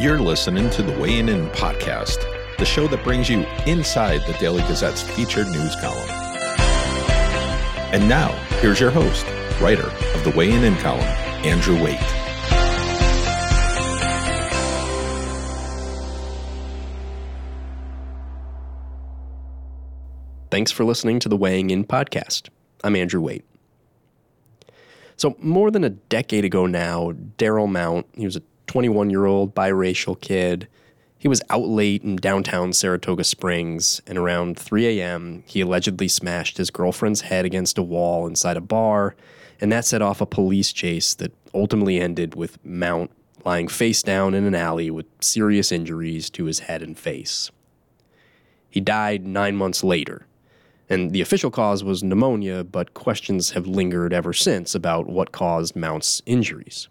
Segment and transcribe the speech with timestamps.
[0.00, 2.24] You're listening to the Weighing In podcast,
[2.56, 6.08] the show that brings you inside the Daily Gazette's featured news column.
[7.92, 9.26] And now, here's your host,
[9.60, 11.02] writer of the Weighing In column,
[11.44, 12.00] Andrew Waite.
[20.50, 22.48] Thanks for listening to the Weighing In podcast.
[22.82, 23.44] I'm Andrew Waite.
[25.18, 29.52] So, more than a decade ago now, Darryl Mount, he was a 21 year old
[29.52, 30.68] biracial kid.
[31.18, 36.56] He was out late in downtown Saratoga Springs, and around 3 a.m., he allegedly smashed
[36.56, 39.16] his girlfriend's head against a wall inside a bar,
[39.60, 43.10] and that set off a police chase that ultimately ended with Mount
[43.44, 47.50] lying face down in an alley with serious injuries to his head and face.
[48.70, 50.28] He died nine months later,
[50.88, 55.74] and the official cause was pneumonia, but questions have lingered ever since about what caused
[55.74, 56.86] Mount's injuries.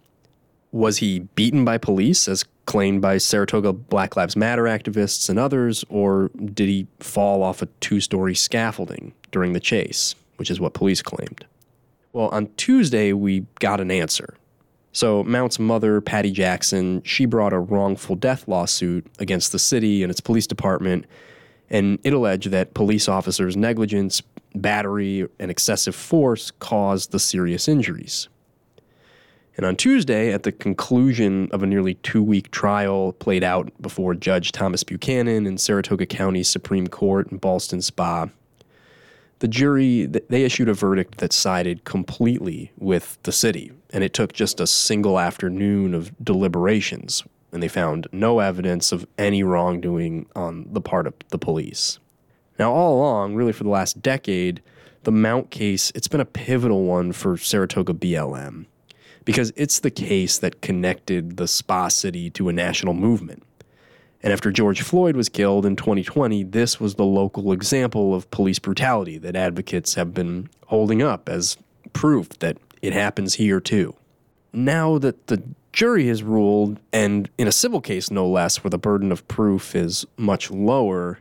[0.72, 5.84] Was he beaten by police, as claimed by Saratoga Black Lives Matter activists and others,
[5.88, 10.74] or did he fall off a two story scaffolding during the chase, which is what
[10.74, 11.44] police claimed?
[12.12, 14.36] Well, on Tuesday, we got an answer.
[14.92, 20.10] So, Mount's mother, Patty Jackson, she brought a wrongful death lawsuit against the city and
[20.10, 21.06] its police department,
[21.68, 24.20] and it alleged that police officers' negligence,
[24.54, 28.28] battery, and excessive force caused the serious injuries.
[29.60, 34.14] And on Tuesday, at the conclusion of a nearly two week trial played out before
[34.14, 38.30] Judge Thomas Buchanan in Saratoga County Supreme Court in Ballston Spa,
[39.40, 43.70] the jury they issued a verdict that sided completely with the city.
[43.90, 49.06] And it took just a single afternoon of deliberations and they found no evidence of
[49.18, 51.98] any wrongdoing on the part of the police.
[52.58, 54.62] Now all along really for the last decade
[55.02, 58.64] the mount case it's been a pivotal one for saratoga blm
[59.24, 63.42] because it's the case that connected the spa city to a national movement.
[64.22, 68.58] And after George Floyd was killed in 2020, this was the local example of police
[68.58, 71.56] brutality that advocates have been holding up as
[71.92, 73.94] proof that it happens here too.
[74.52, 78.78] Now that the jury has ruled, and in a civil case no less, where the
[78.78, 81.20] burden of proof is much lower,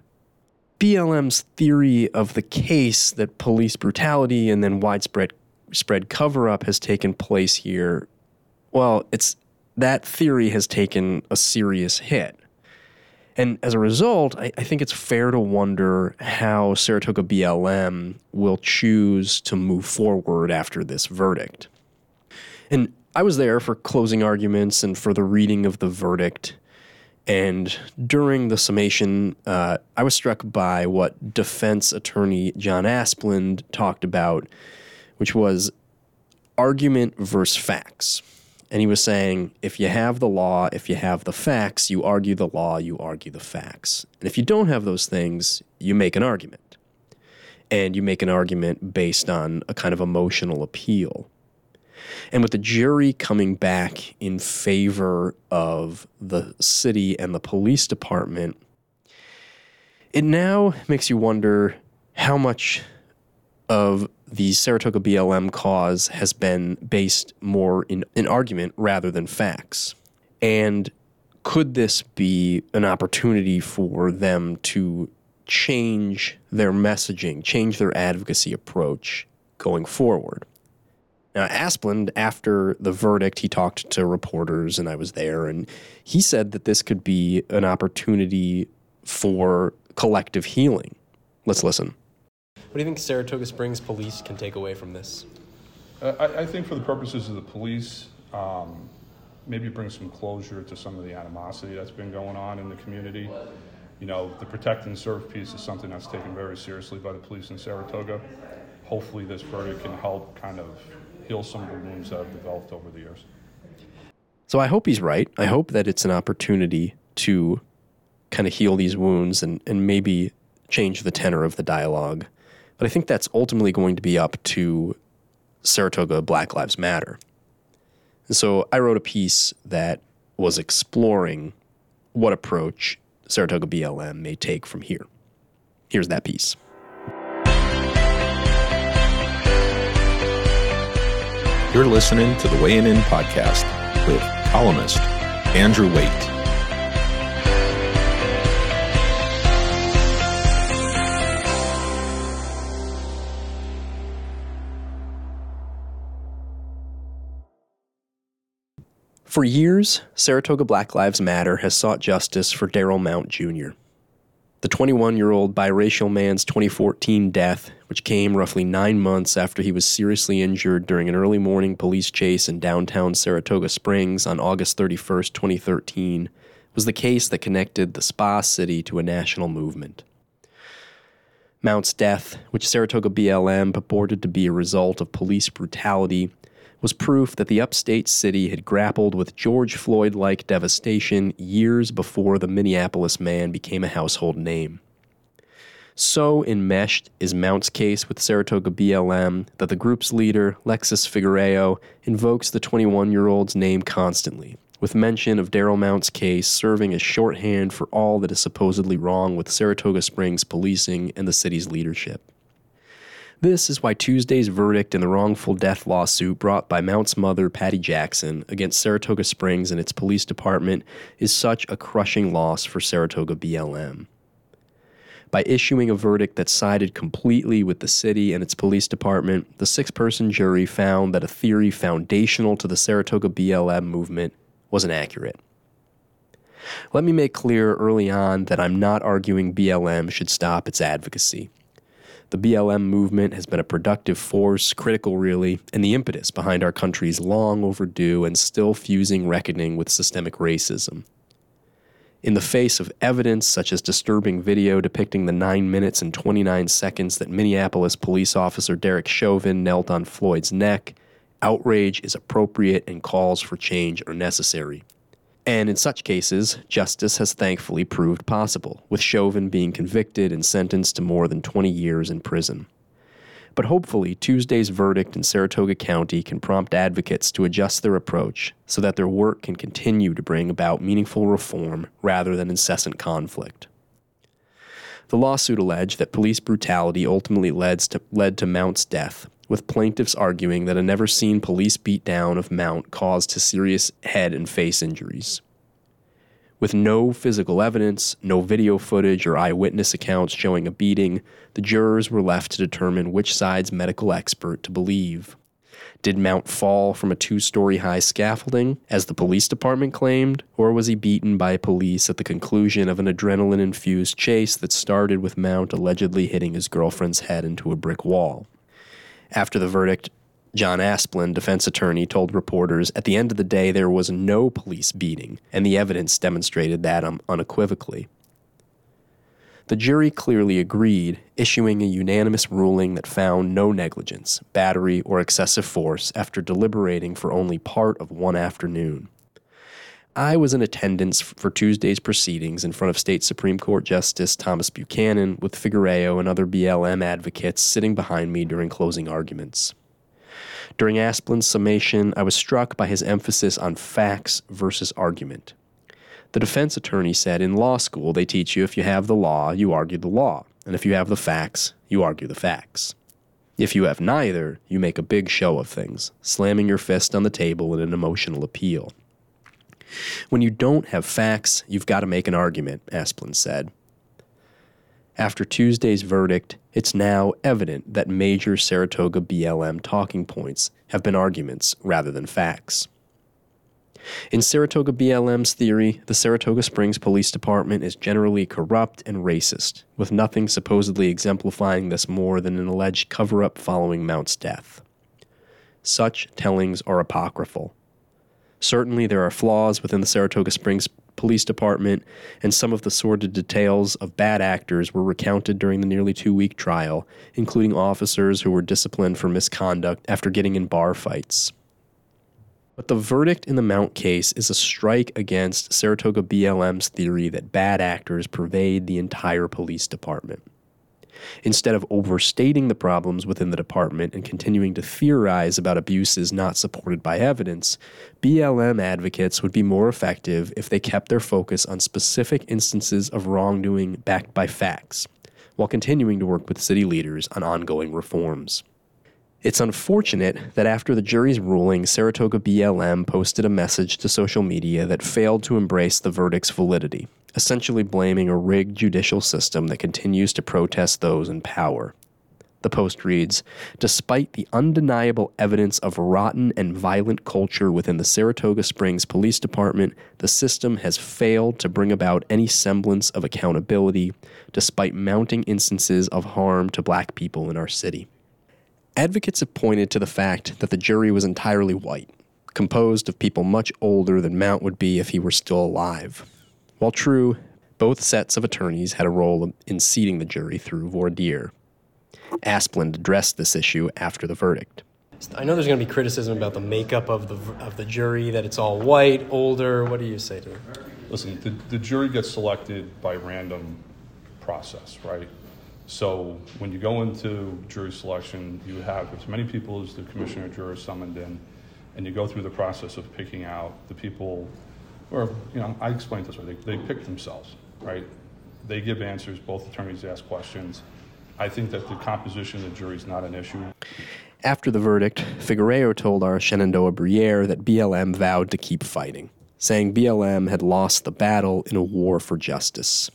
[0.79, 5.33] BLM's theory of the case that police brutality and then widespread
[5.73, 8.07] spread cover up has taken place here,
[8.71, 9.35] well, it's
[9.77, 12.37] that theory has taken a serious hit.
[13.37, 18.57] And as a result, I, I, think it's fair to wonder how Saratoga BLM will
[18.57, 21.69] choose to move forward after this verdict.
[22.69, 26.55] And I was there for closing arguments and for the reading of the verdict.
[27.27, 34.03] And during the summation, uh, I was struck by what defense attorney John Asplund talked
[34.03, 34.47] about
[35.19, 35.69] which was
[36.57, 38.21] argument versus facts.
[38.71, 42.03] And he was saying, if you have the law, if you have the facts, you
[42.03, 44.05] argue the law, you argue the facts.
[44.19, 46.77] And if you don't have those things, you make an argument.
[47.71, 51.29] And you make an argument based on a kind of emotional appeal.
[52.31, 58.55] And with the jury coming back in favor of the city and the police department,
[60.13, 61.75] it now makes you wonder
[62.13, 62.83] how much
[63.69, 69.95] of the Saratoga BLM cause has been based more in an argument rather than facts.
[70.41, 70.89] And
[71.43, 75.09] could this be an opportunity for them to
[75.45, 80.45] change their messaging, change their advocacy approach going forward?
[81.35, 85.69] Now, Asplund, after the verdict, he talked to reporters, and I was there, and
[86.03, 88.67] he said that this could be an opportunity
[89.05, 90.95] for collective healing.
[91.45, 91.93] Let's listen.
[92.69, 95.25] What do you think Saratoga Springs police can take away from this?
[96.03, 98.87] Uh, I, I, think for the purposes of the police, um,
[99.47, 102.75] maybe bring some closure to some of the animosity that's been going on in the
[102.75, 103.27] community.
[103.99, 107.17] You know, the protect and serve piece is something that's taken very seriously by the
[107.17, 108.21] police in Saratoga.
[108.85, 110.79] Hopefully, this verdict can help kind of
[111.27, 113.25] heal some of the wounds that have developed over the years.
[114.45, 115.27] So I hope he's right.
[115.39, 117.61] I hope that it's an opportunity to
[118.29, 120.33] kind of heal these wounds and, and maybe
[120.67, 122.27] change the tenor of the dialogue
[122.79, 124.95] but I think that's ultimately going to be up to
[125.61, 127.19] Saratoga Black Lives Matter.
[128.27, 129.99] And so I wrote a piece that
[130.37, 131.51] was exploring
[132.13, 132.97] what approach
[133.27, 135.05] Saratoga BLM may take from here.
[135.89, 136.55] Here's that piece.
[141.73, 143.65] You're listening to the Weighing In podcast
[144.07, 144.21] with
[144.51, 144.99] columnist
[145.53, 146.38] Andrew Waite.
[159.39, 163.69] For years, Saratoga Black Lives Matter has sought justice for Darryl Mount Jr.
[164.59, 169.71] The 21 year old biracial man's 2014 death, which came roughly nine months after he
[169.71, 174.75] was seriously injured during an early morning police chase in downtown Saratoga Springs on August
[174.75, 176.27] 31, 2013,
[176.75, 180.03] was the case that connected the Spa City to a national movement.
[181.61, 186.29] Mount's death, which Saratoga BLM purported to be a result of police brutality,
[186.81, 192.37] was proof that the upstate city had grappled with George Floyd like devastation years before
[192.37, 194.79] the Minneapolis man became a household name.
[195.99, 202.49] So enmeshed is Mount's case with Saratoga BLM that the group's leader, Lexis Figuereo, invokes
[202.49, 207.73] the 21 year old's name constantly, with mention of Darryl Mount's case serving as shorthand
[207.73, 212.31] for all that is supposedly wrong with Saratoga Springs policing and the city's leadership.
[213.41, 217.77] This is why Tuesday's verdict in the wrongful death lawsuit brought by Mount's mother, Patty
[217.77, 220.83] Jackson, against Saratoga Springs and its police department
[221.19, 224.07] is such a crushing loss for Saratoga BLM.
[225.31, 229.65] By issuing a verdict that sided completely with the city and its police department, the
[229.65, 234.33] six person jury found that a theory foundational to the Saratoga BLM movement
[234.69, 235.39] was inaccurate.
[236.91, 241.49] Let me make clear early on that I'm not arguing BLM should stop its advocacy.
[242.31, 246.71] The BLM movement has been a productive force, critical really, and the impetus behind our
[246.71, 251.05] country's long overdue and still fusing reckoning with systemic racism.
[252.21, 256.67] In the face of evidence such as disturbing video depicting the 9 minutes and 29
[256.67, 260.93] seconds that Minneapolis police officer Derek Chauvin knelt on Floyd's neck,
[261.41, 264.83] outrage is appropriate and calls for change are necessary.
[265.45, 270.95] And in such cases, justice has thankfully proved possible, with Chauvin being convicted and sentenced
[270.97, 272.67] to more than 20 years in prison.
[273.55, 278.79] But hopefully, Tuesday's verdict in Saratoga County can prompt advocates to adjust their approach so
[278.81, 283.67] that their work can continue to bring about meaningful reform rather than incessant conflict.
[285.09, 290.15] The lawsuit alleged that police brutality ultimately led to, led to Mount's death, with plaintiffs
[290.15, 294.81] arguing that a never seen police beatdown of Mount caused his serious head and face
[294.81, 295.41] injuries.
[296.59, 301.21] With no physical evidence, no video footage, or eyewitness accounts showing a beating,
[301.53, 305.35] the jurors were left to determine which side's medical expert to believe.
[306.01, 310.73] Did Mount fall from a two story high scaffolding, as the police department claimed, or
[310.73, 315.19] was he beaten by police at the conclusion of an adrenaline infused chase that started
[315.19, 318.47] with Mount allegedly hitting his girlfriend's head into a brick wall?
[319.31, 320.09] After the verdict,
[320.55, 324.49] John Asplund, defense attorney, told reporters at the end of the day there was no
[324.49, 328.07] police beating, and the evidence demonstrated that um, unequivocally.
[329.67, 335.65] The jury clearly agreed, issuing a unanimous ruling that found no negligence, battery, or excessive
[335.65, 339.09] force after deliberating for only part of one afternoon.
[340.19, 344.69] I was in attendance for Tuesday's proceedings in front of State Supreme Court Justice Thomas
[344.69, 349.73] Buchanan, with Figuereo and other BLM advocates sitting behind me during closing arguments.
[350.77, 355.53] During Asplund's summation, I was struck by his emphasis on facts versus argument.
[356.33, 359.51] The defense attorney said in law school, they teach you if you have the law,
[359.51, 362.93] you argue the law, and if you have the facts, you argue the facts.
[363.57, 367.23] If you have neither, you make a big show of things, slamming your fist on
[367.23, 368.91] the table in an emotional appeal.
[370.29, 373.71] When you don't have facts, you've got to make an argument, Asplund said.
[375.17, 381.75] After Tuesday's verdict, it's now evident that major Saratoga BLM talking points have been arguments
[381.83, 382.87] rather than facts.
[384.31, 390.11] In Saratoga BLM's theory, the Saratoga Springs Police Department is generally corrupt and racist, with
[390.11, 394.81] nothing supposedly exemplifying this more than an alleged cover up following Mount's death.
[395.83, 397.73] Such tellings are apocryphal,
[398.59, 402.03] Certainly, there are flaws within the Saratoga Springs Police Department,
[402.41, 406.33] and some of the sordid details of bad actors were recounted during the nearly two
[406.33, 411.51] week trial, including officers who were disciplined for misconduct after getting in bar fights.
[412.75, 417.51] But the verdict in the Mount case is a strike against Saratoga BLM's theory that
[417.51, 420.48] bad actors pervade the entire police department.
[421.43, 426.57] Instead of overstating the problems within the department and continuing to theorize about abuses not
[426.57, 427.77] supported by evidence,
[428.21, 433.27] BLM advocates would be more effective if they kept their focus on specific instances of
[433.27, 435.07] wrongdoing backed by facts,
[435.55, 438.63] while continuing to work with city leaders on ongoing reforms.
[439.41, 444.85] It's unfortunate that after the jury's ruling, Saratoga BLM posted a message to social media
[444.85, 450.33] that failed to embrace the verdict's validity essentially blaming a rigged judicial system that continues
[450.33, 451.93] to protest those in power.
[452.61, 453.41] The Post reads
[453.79, 459.93] Despite the undeniable evidence of rotten and violent culture within the Saratoga Springs Police Department,
[460.17, 464.13] the system has failed to bring about any semblance of accountability,
[464.51, 468.09] despite mounting instances of harm to black people in our city.
[468.99, 472.09] Advocates have pointed to the fact that the jury was entirely white,
[472.53, 476.25] composed of people much older than Mount would be if he were still alive.
[476.79, 477.37] While true,
[477.77, 481.53] both sets of attorneys had a role in seating the jury through voir dire.
[482.45, 484.83] Asplund addressed this issue after the verdict.
[485.33, 488.31] I know there's going to be criticism about the makeup of the of the jury,
[488.31, 489.85] that it's all white, older.
[489.85, 490.59] What do you say to it?
[491.09, 493.81] Listen, the, the jury gets selected by random
[494.41, 495.29] process, right?
[495.89, 500.45] So when you go into jury selection, you have as many people as the commissioner
[500.45, 501.39] of jurors summoned in,
[501.97, 504.47] and you go through the process of picking out the people,
[505.09, 508.05] or, you know, I explained this way, they, they pick themselves, right?
[508.67, 510.83] They give answers, both attorneys ask questions.
[511.39, 513.57] I think that the composition of the jury is not an issue.
[514.43, 519.95] After the verdict, Figuereo told our Shenandoah Briere that BLM vowed to keep fighting, saying
[519.95, 523.09] BLM had lost the battle in a war for justice.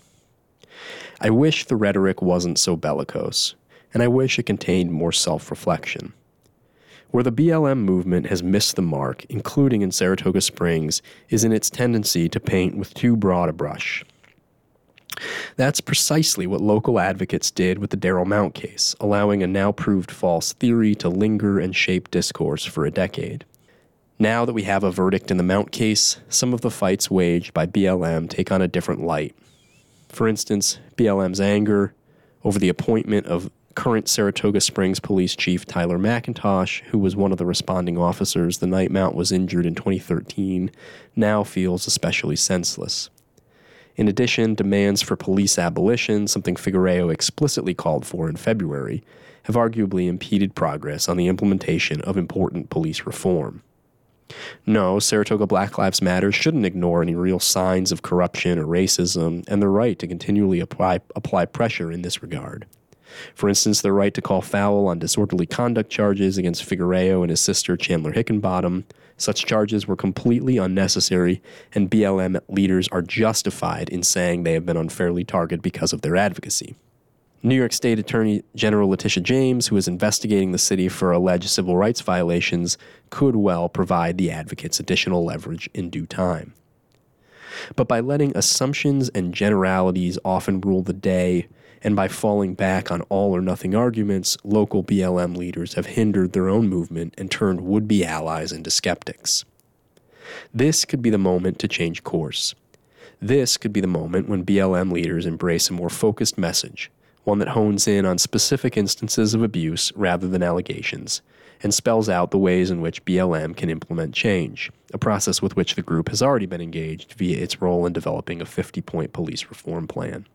[1.25, 3.55] I wish the rhetoric wasn't so bellicose,
[3.95, 6.13] and I wish it contained more self reflection.
[7.13, 11.01] Where the BLM movement has missed the mark, including in Saratoga Springs,
[11.31, 14.05] is in its tendency to paint with too broad a brush.
[15.57, 20.11] That's precisely what local advocates did with the Darryl Mount case, allowing a now proved
[20.11, 23.47] false theory to linger and shape discourse for a decade.
[24.19, 27.55] Now that we have a verdict in the Mount case, some of the fights waged
[27.55, 29.35] by BLM take on a different light.
[30.15, 31.93] For instance, BLM's anger
[32.45, 37.39] over the appointment of current Saratoga Springs Police Chief Tyler McIntosh, who was one of
[37.39, 40.71] the responding officers the night Mount was injured in 2013,
[41.17, 43.11] now feels especially senseless.
[43.97, 49.03] In addition, demands for police abolition, something Figuereo explicitly called for in February,
[49.45, 53.65] have arguably impeded progress on the implementation of important police reform.
[54.67, 59.61] No, Saratoga Black Lives Matter shouldn't ignore any real signs of corruption or racism and
[59.61, 62.67] the right to continually apply, apply pressure in this regard.
[63.35, 67.41] For instance, the right to call foul on disorderly conduct charges against Figuereo and his
[67.41, 68.85] sister Chandler Hickenbottom.
[69.17, 71.41] Such charges were completely unnecessary,
[71.73, 76.17] and BLM leaders are justified in saying they have been unfairly targeted because of their
[76.17, 76.75] advocacy.
[77.47, 81.77] New York State Attorney General Letitia James, who is investigating the city for alleged civil
[81.77, 82.79] rights violations,
[83.11, 86.55] could well provide the advocates additional leverage in due time.
[87.77, 91.47] But by letting assumptions and generalities often rule the day,
[91.83, 96.49] and by falling back on all or nothing arguments, local BLM leaders have hindered their
[96.49, 99.45] own movement and turned would be allies into skeptics.
[100.55, 102.55] This could be the moment to change course.
[103.21, 106.91] This could be the moment when BLM leaders embrace a more focused message
[107.25, 111.23] one that hones in on specific instances of abuse rather than allegations,
[111.63, 115.75] and spells out the ways in which BLM can implement change, a process with which
[115.75, 119.47] the group has already been engaged via its role in developing a 50 point police
[119.47, 120.27] reform plan.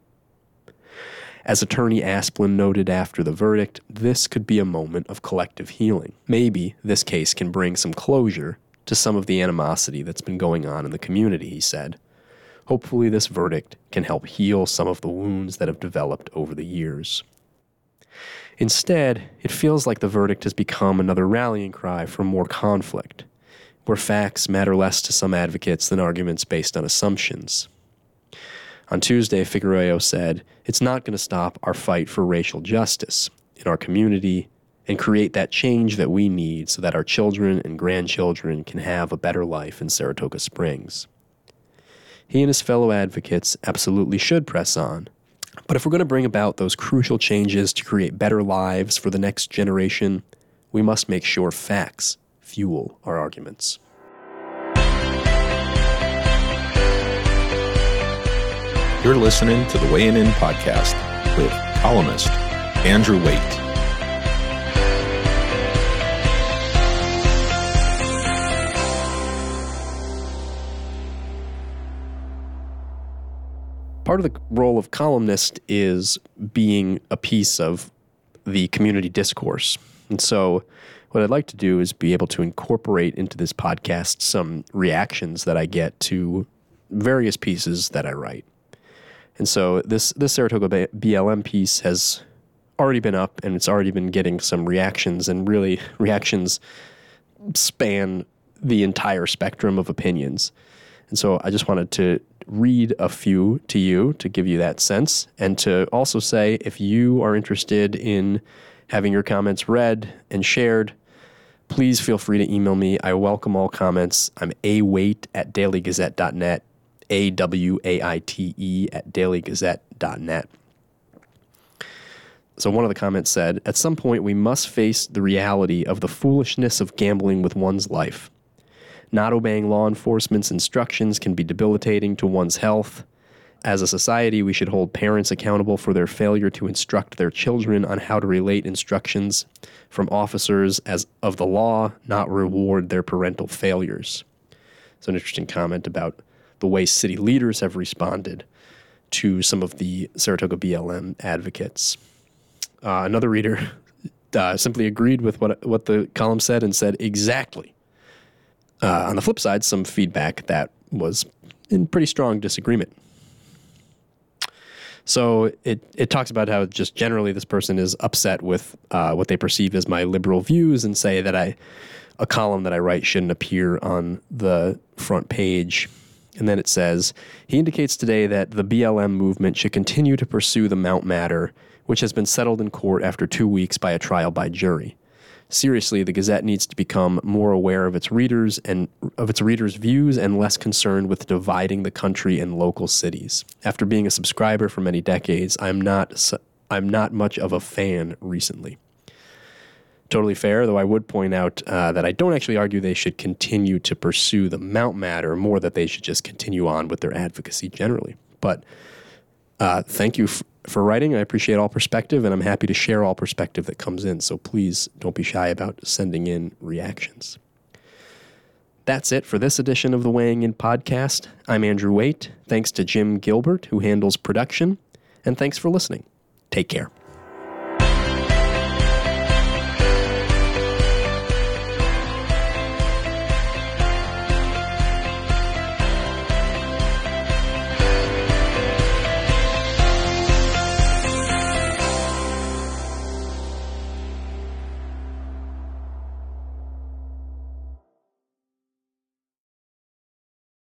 [1.45, 6.13] As attorney Asplund noted after the verdict, this could be a moment of collective healing.
[6.27, 10.65] Maybe this case can bring some closure to some of the animosity that's been going
[10.65, 11.97] on in the community, he said.
[12.69, 16.63] Hopefully, this verdict can help heal some of the wounds that have developed over the
[16.63, 17.23] years.
[18.59, 23.23] Instead, it feels like the verdict has become another rallying cry for more conflict,
[23.85, 27.69] where facts matter less to some advocates than arguments based on assumptions.
[28.89, 33.65] On Tuesday, Figuereo said, It's not going to stop our fight for racial justice in
[33.65, 34.47] our community
[34.87, 39.11] and create that change that we need so that our children and grandchildren can have
[39.11, 41.07] a better life in Saratoga Springs
[42.29, 45.09] he and his fellow advocates absolutely should press on.
[45.67, 49.09] But if we're going to bring about those crucial changes to create better lives for
[49.09, 50.21] the next generation,
[50.71, 53.79] we must make sure facts fuel our arguments.
[59.03, 60.93] You're listening to the Weighing In podcast
[61.35, 62.29] with columnist
[62.85, 63.68] Andrew Waite.
[74.09, 76.17] Part of the role of columnist is
[76.51, 77.91] being a piece of
[78.43, 79.77] the community discourse.
[80.09, 80.63] And so,
[81.11, 85.43] what I'd like to do is be able to incorporate into this podcast some reactions
[85.43, 86.47] that I get to
[86.89, 88.45] various pieces that I write.
[89.37, 92.23] And so, this, this Saratoga BLM piece has
[92.79, 96.59] already been up and it's already been getting some reactions, and really, reactions
[97.53, 98.25] span
[98.59, 100.51] the entire spectrum of opinions.
[101.09, 104.79] And so, I just wanted to read a few to you to give you that
[104.79, 108.41] sense, and to also say if you are interested in
[108.89, 110.93] having your comments read and shared.
[111.67, 112.99] Please feel free to email me.
[113.03, 114.31] I welcome all comments.
[114.37, 116.63] I'm await at dailygazette.net,
[117.11, 120.49] A W A I T E at dailygazette.net.
[122.57, 126.01] So one of the comments said, At some point, we must face the reality of
[126.01, 128.29] the foolishness of gambling with one's life.
[129.11, 133.03] Not obeying law enforcement's instructions can be debilitating to one's health.
[133.65, 137.83] As a society, we should hold parents accountable for their failure to instruct their children
[137.83, 139.45] on how to relate instructions
[139.89, 144.23] from officers as of the law, not reward their parental failures.
[144.97, 146.19] It's an interesting comment about
[146.59, 148.45] the way city leaders have responded
[149.11, 151.97] to some of the Saratoga BLM advocates.
[152.83, 153.71] Uh, another reader
[154.35, 157.73] uh, simply agreed with what what the column said and said exactly.
[158.81, 161.25] Uh, on the flip side, some feedback that was
[161.69, 162.91] in pretty strong disagreement.
[165.05, 169.27] So it it talks about how just generally this person is upset with uh, what
[169.27, 171.55] they perceive as my liberal views and say that I
[172.19, 175.89] a column that I write shouldn't appear on the front page.
[176.37, 177.13] And then it says
[177.47, 181.53] he indicates today that the BLM movement should continue to pursue the Mount matter,
[181.87, 184.95] which has been settled in court after two weeks by a trial by jury
[185.49, 188.87] seriously, the Gazette needs to become more aware of its readers and
[189.17, 193.43] of its readers' views and less concerned with dividing the country and local cities.
[193.63, 196.31] After being a subscriber for many decades, I'm not
[196.71, 198.77] I'm not much of a fan recently.
[200.09, 203.17] Totally fair, though I would point out uh, that I don't actually argue they should
[203.17, 207.15] continue to pursue the Mount matter, more that they should just continue on with their
[207.15, 208.15] advocacy generally.
[208.41, 208.63] But
[209.59, 211.15] uh, thank you f- for writing.
[211.15, 214.21] I appreciate all perspective, and I'm happy to share all perspective that comes in.
[214.21, 217.37] So please don't be shy about sending in reactions.
[218.85, 221.27] That's it for this edition of the Weighing In podcast.
[221.47, 222.31] I'm Andrew Waite.
[222.47, 224.79] Thanks to Jim Gilbert, who handles production,
[225.23, 226.03] and thanks for listening.
[226.49, 226.89] Take care.